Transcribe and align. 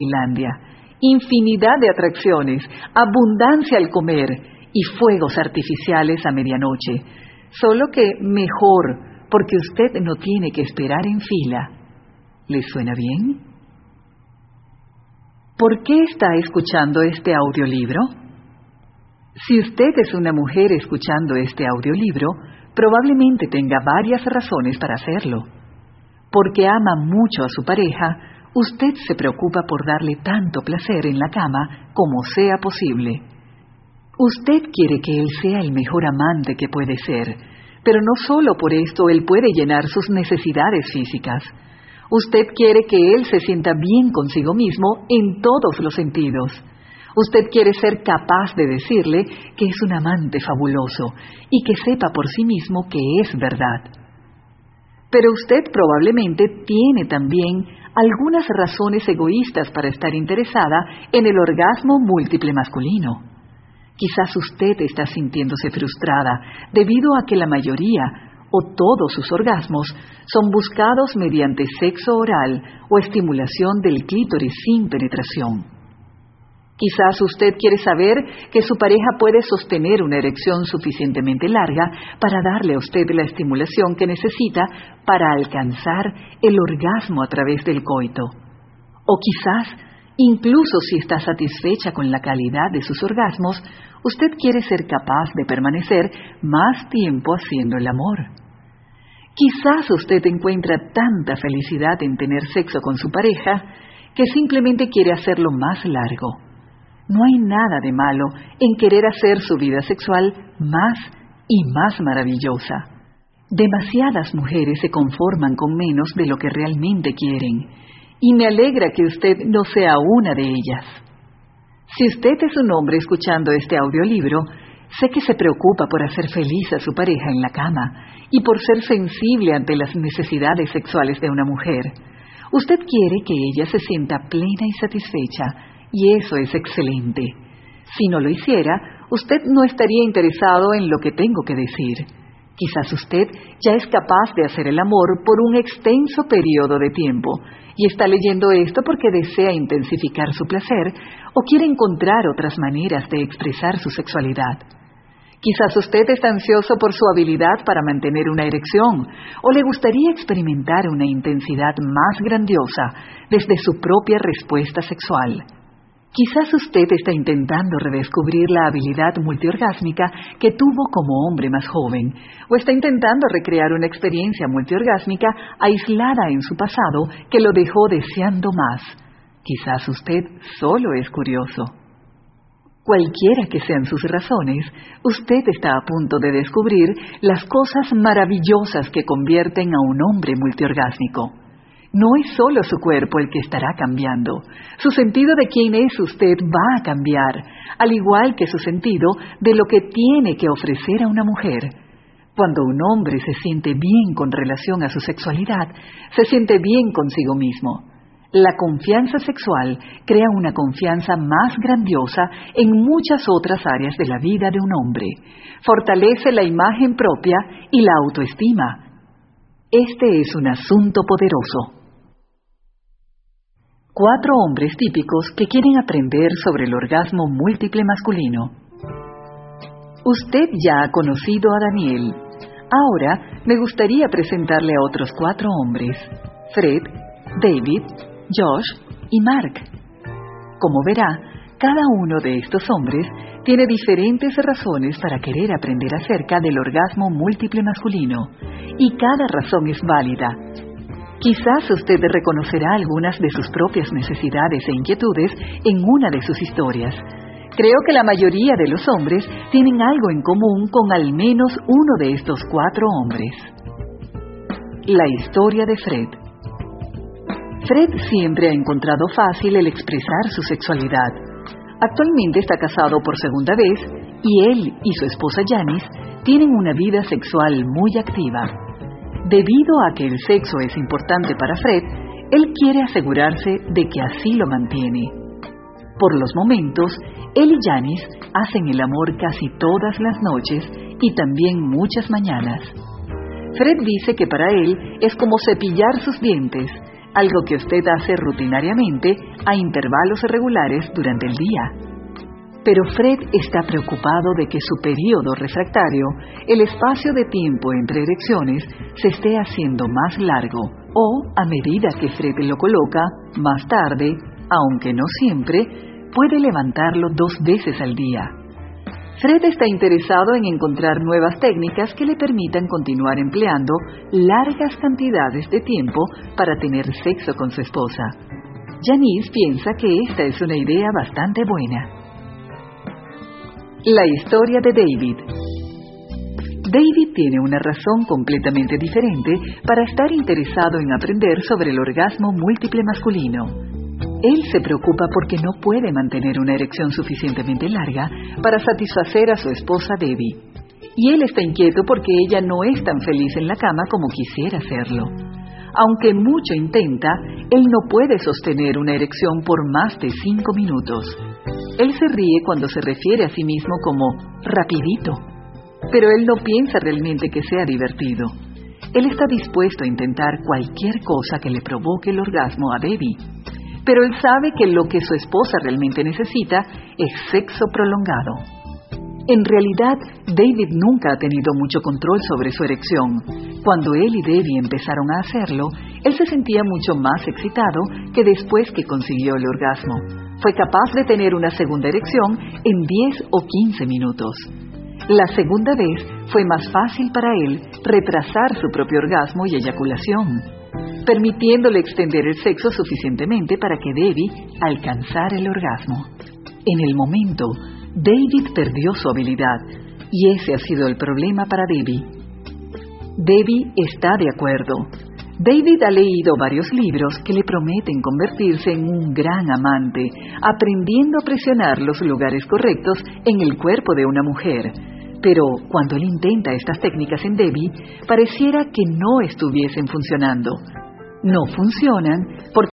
Finlandia. 0.00 0.48
Infinidad 1.00 1.76
de 1.78 1.90
atracciones, 1.90 2.62
abundancia 2.94 3.76
al 3.76 3.90
comer 3.90 4.28
y 4.72 4.82
fuegos 4.98 5.36
artificiales 5.38 6.24
a 6.24 6.32
medianoche. 6.32 7.04
Solo 7.50 7.86
que 7.92 8.02
mejor, 8.22 9.26
porque 9.30 9.56
usted 9.56 10.00
no 10.00 10.14
tiene 10.16 10.50
que 10.52 10.62
esperar 10.62 11.06
en 11.06 11.20
fila. 11.20 11.70
¿Le 12.48 12.62
suena 12.62 12.92
bien? 12.94 13.40
¿Por 15.58 15.82
qué 15.82 16.02
está 16.04 16.28
escuchando 16.36 17.02
este 17.02 17.34
audiolibro? 17.34 18.00
Si 19.46 19.60
usted 19.60 19.90
es 20.02 20.14
una 20.14 20.32
mujer 20.32 20.72
escuchando 20.72 21.36
este 21.36 21.64
audiolibro, 21.66 22.28
probablemente 22.74 23.46
tenga 23.50 23.76
varias 23.84 24.24
razones 24.24 24.78
para 24.78 24.94
hacerlo. 24.94 25.42
Porque 26.32 26.66
ama 26.66 27.04
mucho 27.04 27.44
a 27.44 27.48
su 27.48 27.62
pareja, 27.64 28.39
usted 28.54 28.94
se 29.06 29.14
preocupa 29.14 29.60
por 29.66 29.86
darle 29.86 30.16
tanto 30.22 30.60
placer 30.62 31.06
en 31.06 31.18
la 31.18 31.28
cama 31.28 31.90
como 31.92 32.22
sea 32.34 32.56
posible. 32.60 33.22
Usted 34.18 34.70
quiere 34.72 35.00
que 35.00 35.18
él 35.18 35.28
sea 35.40 35.60
el 35.60 35.72
mejor 35.72 36.04
amante 36.04 36.54
que 36.56 36.68
puede 36.68 36.96
ser, 36.98 37.36
pero 37.82 38.00
no 38.00 38.14
solo 38.26 38.54
por 38.54 38.72
esto 38.74 39.08
él 39.08 39.24
puede 39.24 39.48
llenar 39.54 39.86
sus 39.86 40.10
necesidades 40.10 40.86
físicas. 40.92 41.42
Usted 42.10 42.48
quiere 42.54 42.80
que 42.88 42.96
él 43.14 43.24
se 43.24 43.38
sienta 43.40 43.72
bien 43.72 44.10
consigo 44.12 44.52
mismo 44.52 45.06
en 45.08 45.40
todos 45.40 45.78
los 45.80 45.94
sentidos. 45.94 46.52
Usted 47.16 47.48
quiere 47.50 47.72
ser 47.72 48.02
capaz 48.02 48.54
de 48.56 48.66
decirle 48.66 49.24
que 49.56 49.66
es 49.66 49.82
un 49.82 49.94
amante 49.94 50.38
fabuloso 50.40 51.14
y 51.50 51.62
que 51.62 51.74
sepa 51.84 52.08
por 52.12 52.28
sí 52.28 52.44
mismo 52.44 52.88
que 52.90 52.98
es 53.22 53.36
verdad. 53.38 53.99
Pero 55.10 55.32
usted 55.32 55.70
probablemente 55.72 56.46
tiene 56.66 57.06
también 57.08 57.66
algunas 57.94 58.46
razones 58.48 59.08
egoístas 59.08 59.70
para 59.70 59.88
estar 59.88 60.14
interesada 60.14 61.08
en 61.10 61.26
el 61.26 61.36
orgasmo 61.38 61.98
múltiple 61.98 62.52
masculino. 62.52 63.22
Quizás 63.96 64.34
usted 64.36 64.80
está 64.80 65.04
sintiéndose 65.06 65.70
frustrada 65.70 66.40
debido 66.72 67.14
a 67.16 67.26
que 67.26 67.36
la 67.36 67.46
mayoría 67.46 68.04
o 68.50 68.74
todos 68.74 69.12
sus 69.12 69.30
orgasmos 69.32 69.94
son 70.26 70.50
buscados 70.50 71.16
mediante 71.16 71.64
sexo 71.78 72.16
oral 72.16 72.62
o 72.88 72.98
estimulación 72.98 73.80
del 73.82 74.06
clítoris 74.06 74.52
sin 74.64 74.88
penetración. 74.88 75.79
Quizás 76.80 77.20
usted 77.20 77.58
quiere 77.58 77.76
saber 77.76 78.16
que 78.50 78.62
su 78.62 78.74
pareja 78.76 79.18
puede 79.18 79.42
sostener 79.42 80.02
una 80.02 80.16
erección 80.16 80.64
suficientemente 80.64 81.46
larga 81.46 81.90
para 82.18 82.40
darle 82.42 82.72
a 82.72 82.78
usted 82.78 83.04
la 83.12 83.24
estimulación 83.24 83.94
que 83.96 84.06
necesita 84.06 84.64
para 85.04 85.26
alcanzar 85.36 86.06
el 86.40 86.56
orgasmo 86.58 87.22
a 87.22 87.26
través 87.26 87.62
del 87.66 87.84
coito. 87.84 88.22
O 89.04 89.18
quizás, 89.20 89.76
incluso 90.16 90.80
si 90.88 90.96
está 90.96 91.18
satisfecha 91.20 91.92
con 91.92 92.10
la 92.10 92.20
calidad 92.20 92.72
de 92.72 92.80
sus 92.80 93.02
orgasmos, 93.02 93.62
usted 94.02 94.30
quiere 94.40 94.62
ser 94.62 94.86
capaz 94.86 95.28
de 95.34 95.44
permanecer 95.44 96.10
más 96.40 96.88
tiempo 96.88 97.34
haciendo 97.34 97.76
el 97.76 97.88
amor. 97.88 98.20
Quizás 99.36 99.90
usted 99.90 100.24
encuentra 100.24 100.78
tanta 100.94 101.36
felicidad 101.36 102.02
en 102.02 102.16
tener 102.16 102.40
sexo 102.54 102.80
con 102.80 102.96
su 102.96 103.10
pareja 103.10 103.64
que 104.14 104.24
simplemente 104.32 104.88
quiere 104.88 105.12
hacerlo 105.12 105.50
más 105.50 105.84
largo 105.84 106.49
no 107.10 107.24
hay 107.24 107.38
nada 107.40 107.80
de 107.82 107.92
malo 107.92 108.24
en 108.60 108.76
querer 108.78 109.04
hacer 109.04 109.40
su 109.40 109.56
vida 109.56 109.80
sexual 109.82 110.32
más 110.60 110.96
y 111.48 111.64
más 111.74 112.00
maravillosa. 112.00 112.84
Demasiadas 113.50 114.32
mujeres 114.32 114.78
se 114.80 114.90
conforman 114.90 115.56
con 115.56 115.74
menos 115.74 116.12
de 116.14 116.26
lo 116.26 116.36
que 116.36 116.48
realmente 116.48 117.12
quieren, 117.14 117.66
y 118.20 118.34
me 118.34 118.46
alegra 118.46 118.92
que 118.94 119.02
usted 119.02 119.38
no 119.46 119.64
sea 119.64 119.94
una 119.98 120.34
de 120.34 120.42
ellas. 120.42 120.84
Si 121.96 122.06
usted 122.06 122.38
es 122.48 122.56
un 122.56 122.70
hombre 122.70 122.98
escuchando 122.98 123.50
este 123.50 123.76
audiolibro, 123.76 124.44
sé 125.00 125.08
que 125.08 125.20
se 125.20 125.34
preocupa 125.34 125.86
por 125.90 126.04
hacer 126.04 126.28
feliz 126.32 126.72
a 126.72 126.78
su 126.78 126.92
pareja 126.92 127.30
en 127.34 127.40
la 127.40 127.50
cama 127.50 128.06
y 128.30 128.40
por 128.40 128.56
ser 128.60 128.82
sensible 128.82 129.52
ante 129.52 129.74
las 129.74 129.96
necesidades 129.96 130.70
sexuales 130.70 131.20
de 131.20 131.28
una 131.28 131.44
mujer. 131.44 131.82
Usted 132.52 132.78
quiere 132.78 133.16
que 133.26 133.34
ella 133.34 133.66
se 133.66 133.80
sienta 133.80 134.28
plena 134.28 134.64
y 134.64 134.72
satisfecha 134.80 135.70
y 135.92 136.16
eso 136.18 136.36
es 136.36 136.54
excelente. 136.54 137.22
Si 137.96 138.08
no 138.08 138.20
lo 138.20 138.30
hiciera, 138.30 139.06
usted 139.10 139.38
no 139.46 139.64
estaría 139.64 140.04
interesado 140.04 140.74
en 140.74 140.88
lo 140.88 140.98
que 140.98 141.12
tengo 141.12 141.42
que 141.44 141.54
decir. 141.54 142.06
Quizás 142.56 142.92
usted 142.92 143.26
ya 143.64 143.74
es 143.74 143.86
capaz 143.86 144.34
de 144.36 144.44
hacer 144.44 144.68
el 144.68 144.78
amor 144.78 145.24
por 145.24 145.40
un 145.40 145.56
extenso 145.56 146.24
periodo 146.28 146.78
de 146.78 146.90
tiempo 146.90 147.40
y 147.74 147.86
está 147.86 148.06
leyendo 148.06 148.50
esto 148.50 148.82
porque 148.84 149.10
desea 149.10 149.52
intensificar 149.52 150.32
su 150.32 150.44
placer 150.44 150.92
o 151.32 151.40
quiere 151.40 151.64
encontrar 151.64 152.28
otras 152.28 152.58
maneras 152.58 153.08
de 153.08 153.22
expresar 153.22 153.78
su 153.78 153.88
sexualidad. 153.88 154.60
Quizás 155.40 155.74
usted 155.74 156.04
está 156.08 156.28
ansioso 156.28 156.74
por 156.78 156.92
su 156.92 157.00
habilidad 157.14 157.64
para 157.64 157.80
mantener 157.82 158.28
una 158.28 158.44
erección 158.44 159.08
o 159.42 159.50
le 159.52 159.62
gustaría 159.62 160.10
experimentar 160.10 160.86
una 160.92 161.06
intensidad 161.06 161.74
más 161.78 162.20
grandiosa 162.20 162.92
desde 163.30 163.56
su 163.56 163.80
propia 163.80 164.18
respuesta 164.18 164.82
sexual. 164.82 165.59
Quizás 166.12 166.52
usted 166.52 166.86
está 166.90 167.12
intentando 167.12 167.78
redescubrir 167.78 168.50
la 168.50 168.66
habilidad 168.66 169.14
multiorgásmica 169.22 170.10
que 170.40 170.50
tuvo 170.50 170.88
como 170.90 171.28
hombre 171.28 171.48
más 171.48 171.68
joven, 171.68 172.12
o 172.48 172.56
está 172.56 172.72
intentando 172.72 173.28
recrear 173.32 173.72
una 173.72 173.86
experiencia 173.86 174.48
multiorgásmica 174.48 175.28
aislada 175.60 176.28
en 176.30 176.42
su 176.42 176.56
pasado 176.56 177.06
que 177.30 177.38
lo 177.38 177.52
dejó 177.52 177.86
deseando 177.88 178.50
más. 178.52 178.82
Quizás 179.44 179.88
usted 179.88 180.24
solo 180.58 180.94
es 180.94 181.08
curioso. 181.10 181.64
Cualquiera 182.82 183.46
que 183.48 183.60
sean 183.60 183.84
sus 183.84 184.02
razones, 184.02 184.66
usted 185.04 185.44
está 185.46 185.76
a 185.76 185.86
punto 185.86 186.18
de 186.18 186.32
descubrir 186.32 186.88
las 187.20 187.44
cosas 187.44 187.92
maravillosas 187.94 188.90
que 188.90 189.04
convierten 189.04 189.68
a 189.68 189.80
un 189.88 189.98
hombre 190.02 190.34
multiorgásmico. 190.36 191.30
No 191.92 192.06
es 192.22 192.36
solo 192.36 192.62
su 192.62 192.76
cuerpo 192.78 193.18
el 193.18 193.28
que 193.30 193.40
estará 193.40 193.74
cambiando. 193.76 194.42
Su 194.78 194.90
sentido 194.90 195.34
de 195.34 195.48
quién 195.48 195.74
es 195.74 195.98
usted 195.98 196.36
va 196.44 196.78
a 196.78 196.82
cambiar, 196.82 197.42
al 197.78 197.92
igual 197.92 198.36
que 198.36 198.46
su 198.46 198.58
sentido 198.58 199.08
de 199.40 199.54
lo 199.54 199.64
que 199.64 199.80
tiene 199.80 200.36
que 200.36 200.48
ofrecer 200.48 201.02
a 201.02 201.08
una 201.08 201.24
mujer. 201.24 201.68
Cuando 202.36 202.62
un 202.62 202.78
hombre 202.80 203.18
se 203.18 203.32
siente 203.42 203.70
bien 203.74 204.14
con 204.14 204.30
relación 204.30 204.84
a 204.84 204.88
su 204.88 205.00
sexualidad, 205.00 205.66
se 206.14 206.24
siente 206.26 206.58
bien 206.58 206.92
consigo 206.92 207.34
mismo. 207.34 207.82
La 208.32 208.54
confianza 208.56 209.18
sexual 209.18 209.76
crea 210.06 210.26
una 210.36 210.52
confianza 210.52 211.16
más 211.16 211.56
grandiosa 211.58 212.22
en 212.54 212.70
muchas 212.70 213.26
otras 213.28 213.66
áreas 213.66 213.96
de 213.96 214.06
la 214.06 214.18
vida 214.18 214.48
de 214.52 214.60
un 214.60 214.70
hombre. 214.72 215.06
Fortalece 215.66 216.30
la 216.30 216.44
imagen 216.44 216.94
propia 216.94 217.36
y 217.72 217.82
la 217.82 217.94
autoestima. 218.04 218.90
Este 219.72 220.20
es 220.20 220.36
un 220.36 220.46
asunto 220.46 221.00
poderoso. 221.04 221.79
Cuatro 224.00 224.32
hombres 224.34 224.72
típicos 224.78 225.26
que 225.36 225.44
quieren 225.44 225.76
aprender 225.76 226.30
sobre 226.42 226.64
el 226.64 226.72
orgasmo 226.72 227.26
múltiple 227.28 227.82
masculino. 227.84 228.50
Usted 230.06 230.48
ya 230.64 230.84
ha 230.84 230.90
conocido 230.90 231.50
a 231.52 231.60
Daniel. 231.68 232.14
Ahora 232.72 233.42
me 233.44 233.58
gustaría 233.58 234.08
presentarle 234.08 234.72
a 234.72 234.86
otros 234.88 235.10
cuatro 235.12 235.50
hombres, 235.50 235.98
Fred, 236.54 236.80
David, 237.42 237.82
Josh 238.32 238.80
y 239.10 239.20
Mark. 239.20 239.68
Como 240.58 240.80
verá, 240.86 241.20
cada 241.58 241.82
uno 241.98 242.20
de 242.20 242.38
estos 242.38 242.64
hombres 242.70 243.06
tiene 243.44 243.66
diferentes 243.66 244.34
razones 244.36 244.98
para 244.98 245.18
querer 245.18 245.52
aprender 245.52 245.94
acerca 245.94 246.40
del 246.40 246.58
orgasmo 246.58 247.10
múltiple 247.10 247.62
masculino, 247.62 248.30
y 248.78 248.96
cada 248.96 249.26
razón 249.28 249.68
es 249.68 249.78
válida, 249.82 250.30
Quizás 251.20 251.70
usted 251.70 252.00
reconocerá 252.00 252.72
algunas 252.72 253.18
de 253.20 253.28
sus 253.28 253.46
propias 253.50 253.92
necesidades 253.92 254.64
e 254.66 254.72
inquietudes 254.72 255.30
en 255.64 255.84
una 255.84 256.08
de 256.08 256.22
sus 256.22 256.40
historias. 256.40 256.94
Creo 257.54 257.76
que 257.86 257.92
la 257.92 258.02
mayoría 258.02 258.54
de 258.56 258.70
los 258.70 258.80
hombres 258.88 259.28
tienen 259.52 259.82
algo 259.82 260.10
en 260.10 260.22
común 260.22 260.68
con 260.70 260.90
al 260.90 261.12
menos 261.12 261.52
uno 261.66 261.92
de 261.98 262.12
estos 262.14 262.40
cuatro 262.50 262.86
hombres. 262.88 263.34
La 264.86 265.06
historia 265.08 265.66
de 265.66 265.76
Fred. 265.76 266.08
Fred 267.68 267.90
siempre 268.08 268.48
ha 268.48 268.52
encontrado 268.52 269.06
fácil 269.14 269.56
el 269.56 269.66
expresar 269.66 270.24
su 270.30 270.40
sexualidad. 270.40 271.12
Actualmente 271.82 272.38
está 272.38 272.56
casado 272.56 272.98
por 273.04 273.18
segunda 273.18 273.54
vez 273.56 273.78
y 274.22 274.44
él 274.46 274.72
y 274.82 274.92
su 274.98 275.04
esposa 275.04 275.42
Janice 275.46 275.86
tienen 276.24 276.48
una 276.48 276.72
vida 276.72 277.02
sexual 277.04 277.62
muy 277.66 277.98
activa. 277.98 278.69
Debido 279.28 279.74
a 279.88 279.94
que 279.94 280.06
el 280.06 280.18
sexo 280.26 280.56
es 280.66 280.76
importante 280.76 281.34
para 281.36 281.54
Fred, 281.56 281.82
él 282.30 282.52
quiere 282.54 282.82
asegurarse 282.82 283.50
de 283.50 283.88
que 283.88 284.00
así 284.00 284.34
lo 284.34 284.46
mantiene. 284.46 285.10
Por 285.98 286.18
los 286.18 286.34
momentos, 286.34 286.96
él 287.34 287.52
y 287.52 287.58
Janice 287.62 288.06
hacen 288.32 288.68
el 288.68 288.80
amor 288.80 289.16
casi 289.18 289.48
todas 289.58 290.00
las 290.00 290.16
noches 290.22 290.64
y 291.00 291.14
también 291.14 291.60
muchas 291.60 292.10
mañanas. 292.10 292.62
Fred 293.56 293.76
dice 293.84 294.14
que 294.14 294.26
para 294.26 294.50
él 294.50 294.78
es 295.00 295.14
como 295.16 295.36
cepillar 295.44 296.00
sus 296.00 296.20
dientes, 296.20 296.70
algo 297.14 297.42
que 297.46 297.56
usted 297.56 297.82
hace 297.98 298.14
rutinariamente 298.16 299.16
a 299.44 299.54
intervalos 299.54 300.22
irregulares 300.24 300.90
durante 300.94 301.26
el 301.26 301.34
día. 301.34 301.89
Pero 302.70 302.84
Fred 302.94 303.18
está 303.32 303.66
preocupado 303.66 304.30
de 304.38 304.46
que 304.46 304.60
su 304.60 304.80
periodo 304.80 305.34
refractario, 305.34 306.06
el 306.46 306.60
espacio 306.60 307.12
de 307.12 307.24
tiempo 307.24 307.72
entre 307.72 308.04
erecciones, 308.04 308.62
se 308.94 309.08
esté 309.08 309.34
haciendo 309.34 309.86
más 309.88 310.16
largo 310.20 310.70
o, 310.94 311.24
a 311.34 311.44
medida 311.46 311.88
que 311.98 312.08
Fred 312.10 312.46
lo 312.46 312.56
coloca, 312.56 313.02
más 313.38 313.66
tarde, 313.66 314.14
aunque 314.48 314.92
no 314.92 315.02
siempre, 315.18 315.66
puede 316.14 316.38
levantarlo 316.38 317.08
dos 317.12 317.36
veces 317.42 317.74
al 317.80 317.96
día. 317.96 318.30
Fred 319.20 319.42
está 319.42 319.66
interesado 319.66 320.36
en 320.36 320.44
encontrar 320.44 321.02
nuevas 321.02 321.40
técnicas 321.40 321.92
que 321.94 322.06
le 322.06 322.14
permitan 322.14 322.68
continuar 322.68 323.18
empleando 323.18 323.74
largas 324.12 324.76
cantidades 324.76 325.50
de 325.50 325.58
tiempo 325.58 326.04
para 326.36 326.54
tener 326.54 326.86
sexo 327.02 327.34
con 327.34 327.50
su 327.50 327.62
esposa. 327.62 328.04
Janice 328.80 329.32
piensa 329.32 329.72
que 329.76 329.92
esta 330.08 330.22
es 330.22 330.40
una 330.40 330.56
idea 330.56 330.86
bastante 330.94 331.42
buena. 331.44 331.99
La 333.84 334.02
historia 334.06 334.60
de 334.62 334.72
David. 334.74 335.16
David 336.68 337.14
tiene 337.14 337.40
una 337.40 337.58
razón 337.58 338.04
completamente 338.06 338.76
diferente 338.78 339.32
para 339.66 339.84
estar 339.84 340.12
interesado 340.12 340.78
en 340.78 340.92
aprender 340.92 341.40
sobre 341.48 341.70
el 341.70 341.78
orgasmo 341.78 342.30
múltiple 342.30 342.82
masculino. 342.84 343.46
Él 344.22 344.42
se 344.52 344.60
preocupa 344.60 345.06
porque 345.14 345.36
no 345.36 345.52
puede 345.62 345.90
mantener 345.92 346.38
una 346.38 346.56
erección 346.56 346.90
suficientemente 346.90 347.70
larga 347.70 348.10
para 348.42 348.58
satisfacer 348.58 349.30
a 349.30 349.36
su 349.36 349.48
esposa 349.48 349.94
Debbie. 349.98 350.36
Y 350.94 351.14
él 351.14 351.22
está 351.22 351.40
inquieto 351.42 351.82
porque 351.86 352.12
ella 352.28 352.42
no 352.42 352.62
es 352.64 352.84
tan 352.84 353.00
feliz 353.00 353.34
en 353.38 353.48
la 353.48 353.56
cama 353.56 353.84
como 353.90 354.08
quisiera 354.08 354.60
serlo. 354.60 355.06
Aunque 355.74 356.12
mucho 356.12 356.52
intenta, 356.54 357.08
él 357.50 357.62
no 357.62 357.88
puede 357.88 358.18
sostener 358.18 358.76
una 358.76 358.92
erección 358.92 359.40
por 359.42 359.58
más 359.72 359.98
de 359.98 360.10
cinco 360.10 360.52
minutos. 360.54 361.16
Él 361.80 361.94
se 361.94 362.14
ríe 362.14 362.42
cuando 362.44 362.68
se 362.68 362.78
refiere 362.82 363.24
a 363.24 363.30
sí 363.30 363.42
mismo 363.42 363.74
como 363.82 364.04
rapidito, 364.44 365.14
pero 365.90 366.08
él 366.10 366.26
no 366.26 366.34
piensa 366.44 366.78
realmente 366.78 367.30
que 367.30 367.40
sea 367.42 367.64
divertido. 367.64 368.26
Él 368.92 369.06
está 369.06 369.24
dispuesto 369.26 369.84
a 369.84 369.86
intentar 369.86 370.44
cualquier 370.44 371.00
cosa 371.02 371.38
que 371.40 371.48
le 371.48 371.62
provoque 371.62 372.10
el 372.10 372.20
orgasmo 372.20 372.70
a 372.74 372.80
Debbie, 372.80 373.16
pero 373.82 374.04
él 374.04 374.12
sabe 374.20 374.52
que 374.58 374.66
lo 374.66 374.84
que 374.90 375.00
su 375.00 375.14
esposa 375.14 375.56
realmente 375.62 376.04
necesita 376.04 376.58
es 376.98 377.12
sexo 377.30 377.64
prolongado. 377.72 378.60
En 379.26 379.42
realidad, 379.42 379.96
David 380.26 380.68
nunca 380.76 381.14
ha 381.14 381.16
tenido 381.16 381.54
mucho 381.54 381.80
control 381.80 382.20
sobre 382.28 382.50
su 382.50 382.62
erección. 382.62 383.62
Cuando 383.64 383.94
él 383.94 384.12
y 384.16 384.20
Debbie 384.20 384.60
empezaron 384.62 385.06
a 385.16 385.20
hacerlo, 385.20 385.68
él 386.04 386.12
se 386.12 386.26
sentía 386.26 386.60
mucho 386.62 387.00
más 387.00 387.26
excitado 387.26 387.80
que 388.12 388.22
después 388.22 388.70
que 388.70 388.84
consiguió 388.84 389.36
el 389.36 389.44
orgasmo 389.48 390.29
fue 390.42 390.52
capaz 390.54 390.92
de 390.94 391.04
tener 391.04 391.34
una 391.34 391.50
segunda 391.50 391.88
erección 391.88 392.38
en 392.64 392.82
10 392.82 393.28
o 393.30 393.46
15 393.46 393.86
minutos. 393.86 394.34
La 395.08 395.26
segunda 395.34 395.72
vez 395.74 396.06
fue 396.32 396.44
más 396.44 396.70
fácil 396.70 397.10
para 397.12 397.28
él 397.34 397.60
retrasar 397.84 398.54
su 398.60 398.68
propio 398.72 399.00
orgasmo 399.00 399.44
y 399.46 399.56
eyaculación, 399.56 400.40
permitiéndole 401.04 401.80
extender 401.80 402.26
el 402.26 402.36
sexo 402.36 402.70
suficientemente 402.70 403.58
para 403.58 403.76
que 403.76 403.92
Debbie 403.94 404.30
alcanzara 404.60 405.36
el 405.36 405.48
orgasmo. 405.48 406.06
En 406.64 406.88
el 406.88 406.94
momento, 406.94 407.46
David 407.94 408.52
perdió 408.54 408.94
su 408.94 409.08
habilidad 409.08 409.58
y 410.12 410.30
ese 410.30 410.54
ha 410.54 410.58
sido 410.58 410.86
el 410.86 410.96
problema 410.96 411.44
para 411.46 411.64
Debbie. 411.66 412.04
Debbie 413.16 413.72
está 413.76 414.16
de 414.16 414.28
acuerdo. 414.32 414.74
David 415.42 415.82
ha 415.82 415.90
leído 415.90 416.34
varios 416.38 416.70
libros 416.70 417.18
que 417.24 417.32
le 417.32 417.42
prometen 417.42 418.02
convertirse 418.02 418.72
en 418.72 418.86
un 418.86 419.14
gran 419.14 419.50
amante, 419.50 420.06
aprendiendo 420.42 421.16
a 421.18 421.24
presionar 421.24 421.80
los 421.80 421.98
lugares 422.02 422.44
correctos 422.44 423.02
en 423.24 423.40
el 423.40 423.56
cuerpo 423.56 423.94
de 423.94 424.04
una 424.04 424.22
mujer. 424.22 424.70
Pero 425.22 425.44
cuando 425.70 425.96
él 425.96 426.04
intenta 426.04 426.52
estas 426.52 426.78
técnicas 426.80 427.24
en 427.24 427.36
Debbie, 427.36 427.72
pareciera 428.06 428.66
que 428.66 428.82
no 428.84 429.22
estuviesen 429.22 429.86
funcionando. 429.86 430.50
No 431.22 431.46
funcionan 431.56 432.20
porque 432.52 432.68